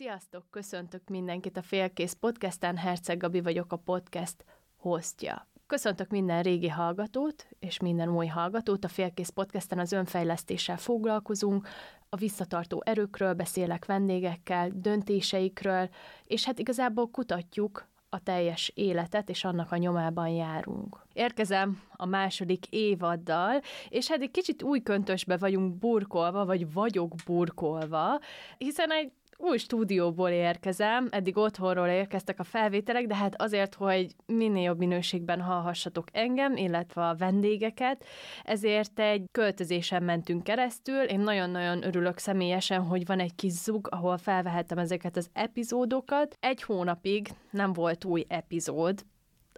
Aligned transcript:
Sziasztok, 0.00 0.44
köszöntök 0.50 1.08
mindenkit 1.08 1.56
a 1.56 1.62
Félkész 1.62 2.12
Podcasten, 2.12 2.76
Herceg 2.76 3.18
Gabi 3.18 3.40
vagyok 3.40 3.72
a 3.72 3.76
podcast 3.76 4.44
hostja. 4.76 5.48
Köszöntök 5.66 6.10
minden 6.10 6.42
régi 6.42 6.68
hallgatót 6.68 7.46
és 7.58 7.80
minden 7.80 8.08
új 8.08 8.26
hallgatót. 8.26 8.84
A 8.84 8.88
Félkész 8.88 9.28
Podcasten 9.28 9.78
az 9.78 9.92
önfejlesztéssel 9.92 10.76
foglalkozunk, 10.76 11.68
a 12.08 12.16
visszatartó 12.16 12.82
erőkről 12.84 13.34
beszélek 13.34 13.84
vendégekkel, 13.84 14.70
döntéseikről, 14.74 15.88
és 16.24 16.44
hát 16.44 16.58
igazából 16.58 17.10
kutatjuk 17.10 17.88
a 18.08 18.22
teljes 18.22 18.72
életet, 18.74 19.28
és 19.28 19.44
annak 19.44 19.72
a 19.72 19.76
nyomában 19.76 20.28
járunk. 20.28 20.96
Érkezem 21.12 21.82
a 21.96 22.06
második 22.06 22.66
évaddal, 22.66 23.60
és 23.88 24.08
hát 24.08 24.20
egy 24.20 24.30
kicsit 24.30 24.62
új 24.62 24.82
köntösbe 24.82 25.36
vagyunk 25.36 25.78
burkolva, 25.78 26.44
vagy 26.44 26.72
vagyok 26.72 27.14
burkolva, 27.26 28.20
hiszen 28.58 28.92
egy 28.92 29.12
új 29.40 29.56
stúdióból 29.56 30.28
érkezem, 30.28 31.08
eddig 31.10 31.36
otthonról 31.36 31.88
érkeztek 31.88 32.38
a 32.38 32.44
felvételek, 32.44 33.06
de 33.06 33.14
hát 33.14 33.42
azért, 33.42 33.74
hogy 33.74 34.14
minél 34.26 34.62
jobb 34.62 34.78
minőségben 34.78 35.40
hallhassatok 35.40 36.06
engem, 36.12 36.56
illetve 36.56 37.08
a 37.08 37.16
vendégeket, 37.16 38.04
ezért 38.44 39.00
egy 39.00 39.24
költözésen 39.32 40.02
mentünk 40.02 40.42
keresztül. 40.42 41.02
Én 41.02 41.20
nagyon-nagyon 41.20 41.84
örülök 41.84 42.18
személyesen, 42.18 42.82
hogy 42.82 43.06
van 43.06 43.20
egy 43.20 43.34
kis 43.34 43.52
zug, 43.52 43.88
ahol 43.90 44.18
felvehettem 44.18 44.78
ezeket 44.78 45.16
az 45.16 45.28
epizódokat. 45.32 46.36
Egy 46.40 46.62
hónapig 46.62 47.28
nem 47.50 47.72
volt 47.72 48.04
új 48.04 48.24
epizód, 48.28 49.04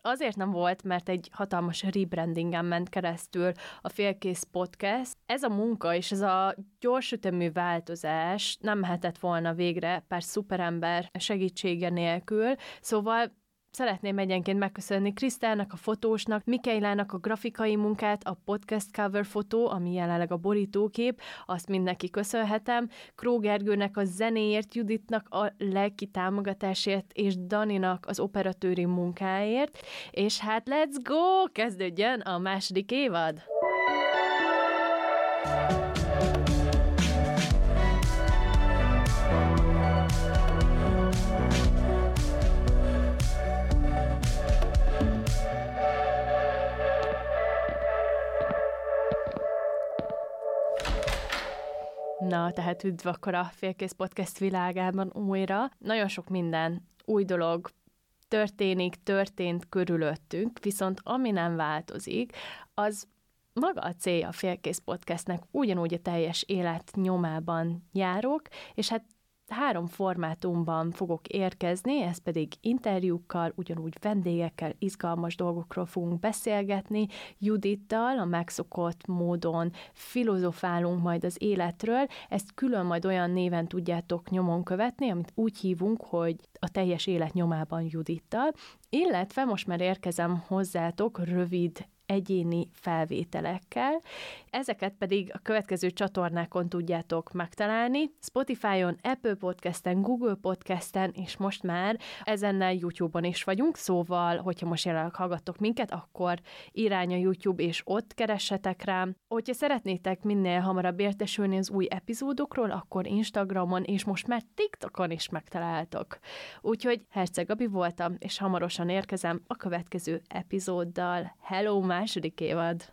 azért 0.03 0.37
nem 0.37 0.51
volt, 0.51 0.83
mert 0.83 1.09
egy 1.09 1.29
hatalmas 1.33 1.83
rebrandingen 1.83 2.65
ment 2.65 2.89
keresztül 2.89 3.53
a 3.81 3.89
Félkész 3.89 4.47
Podcast. 4.51 5.17
Ez 5.27 5.43
a 5.43 5.49
munka 5.49 5.95
és 5.95 6.13
ez 6.13 6.21
a 6.21 6.55
gyorsütemű 6.81 7.53
változás 7.53 8.57
nem 8.61 8.79
mehetett 8.79 9.19
volna 9.19 9.55
végre 9.55 10.05
pár 10.09 10.23
szuperember 10.23 11.11
segítsége 11.19 11.89
nélkül, 11.89 12.55
szóval 12.81 13.41
Szeretném 13.73 14.19
egyenként 14.19 14.59
megköszönni 14.59 15.13
Krisztának, 15.13 15.73
a 15.73 15.77
fotósnak, 15.77 16.45
Mikélának 16.45 17.13
a 17.13 17.19
grafikai 17.19 17.77
munkát, 17.77 18.25
a 18.25 18.37
podcast 18.45 18.97
cover 18.97 19.25
fotó, 19.25 19.69
ami 19.69 19.93
jelenleg 19.93 20.33
a 20.33 20.37
borítókép, 20.37 21.21
azt 21.47 21.69
mindenki 21.69 22.11
köszönhetem, 22.11 22.89
Krógergőnek 23.15 23.97
a 23.97 24.05
zenéért, 24.05 24.75
Juditnak 24.75 25.29
a 25.29 25.53
lelki 25.59 26.07
támogatásért, 26.07 27.13
és 27.13 27.35
Daninak 27.47 28.07
az 28.09 28.21
operatőri 28.21 28.85
munkáért, 28.85 29.79
és 30.11 30.39
hát 30.39 30.69
let's 30.71 30.97
go! 31.03 31.53
Kezdődjön 31.53 32.21
a 32.21 32.39
második 32.39 32.91
évad! 32.91 33.43
Na, 52.33 52.51
tehát 52.51 52.85
üdv 52.85 53.07
akkor 53.07 53.35
a 53.35 53.45
Félkész 53.45 53.93
Podcast 53.93 54.39
világában 54.39 55.11
újra. 55.13 55.69
Nagyon 55.79 56.09
sok 56.09 56.29
minden 56.29 56.89
új 57.05 57.25
dolog 57.25 57.71
történik, 58.29 59.03
történt 59.03 59.69
körülöttünk, 59.69 60.59
viszont 60.59 61.01
ami 61.03 61.31
nem 61.31 61.57
változik, 61.57 62.37
az 62.75 63.07
maga 63.53 63.81
a 63.81 63.95
célja 63.95 64.29
a 64.29 64.33
Félkész 64.33 64.79
Podcastnek 64.79 65.43
ugyanúgy 65.51 65.95
a 65.95 65.99
teljes 65.99 66.43
élet 66.43 66.91
nyomában 66.95 67.89
járok, 67.93 68.43
és 68.75 68.89
hát 68.89 69.05
három 69.53 69.87
formátumban 69.87 70.91
fogok 70.91 71.27
érkezni, 71.27 72.03
ez 72.03 72.19
pedig 72.19 72.53
interjúkkal, 72.61 73.53
ugyanúgy 73.57 73.97
vendégekkel, 74.01 74.73
izgalmas 74.79 75.37
dolgokról 75.37 75.87
fogunk 75.87 76.21
beszélgetni, 76.21 77.07
Judittal, 77.39 78.19
a 78.19 78.25
megszokott 78.25 79.07
módon 79.07 79.73
filozofálunk 79.93 81.03
majd 81.03 81.25
az 81.25 81.37
életről, 81.39 82.07
ezt 82.29 82.55
külön 82.55 82.87
majd 82.87 83.07
olyan 83.07 83.31
néven 83.31 83.69
tudjátok 83.69 84.31
nyomon 84.31 84.63
követni, 84.63 85.11
amit 85.11 85.33
úgy 85.35 85.59
hívunk, 85.59 86.03
hogy 86.05 86.37
a 86.59 86.69
teljes 86.69 87.07
élet 87.07 87.33
nyomában 87.33 87.87
Judittal, 87.89 88.53
illetve 88.89 89.45
most 89.45 89.67
már 89.67 89.81
érkezem 89.81 90.43
hozzátok 90.47 91.25
rövid 91.25 91.87
egyéni 92.07 92.69
felvételekkel. 92.73 94.01
Ezeket 94.51 94.95
pedig 94.99 95.31
a 95.35 95.39
következő 95.39 95.91
csatornákon 95.91 96.69
tudjátok 96.69 97.33
megtalálni. 97.33 98.11
Spotify-on, 98.21 98.97
Apple 99.03 99.35
Podcast-en, 99.35 100.03
Google 100.03 100.35
Podcast-en, 100.35 101.11
és 101.15 101.37
most 101.37 101.63
már 101.63 101.99
ezennel 102.23 102.75
YouTube-on 102.75 103.25
is 103.25 103.45
vagyunk, 103.45 103.77
szóval, 103.77 104.37
hogyha 104.37 104.67
most 104.69 104.85
jelenleg 104.85 105.15
hallgattok 105.15 105.59
minket, 105.59 105.93
akkor 105.93 106.41
irány 106.71 107.13
a 107.13 107.17
YouTube, 107.17 107.63
és 107.63 107.83
ott 107.85 108.15
keressetek 108.15 108.85
rám. 108.85 109.15
Hogyha 109.29 109.55
szeretnétek 109.55 110.23
minél 110.23 110.61
hamarabb 110.61 111.01
értesülni 111.01 111.57
az 111.57 111.71
új 111.71 111.87
epizódokról, 111.91 112.71
akkor 112.71 113.07
Instagramon, 113.07 113.83
és 113.83 114.05
most 114.05 114.27
már 114.27 114.43
TikTokon 114.55 115.11
is 115.11 115.29
megtaláltok. 115.29 116.19
Úgyhogy 116.61 117.07
Herceg 117.11 117.47
Gabi 117.47 117.67
voltam, 117.67 118.15
és 118.19 118.39
hamarosan 118.39 118.89
érkezem 118.89 119.43
a 119.47 119.57
következő 119.57 120.23
epizóddal. 120.29 121.37
Hello, 121.41 121.81
második 121.93 122.41
évad! 122.41 122.93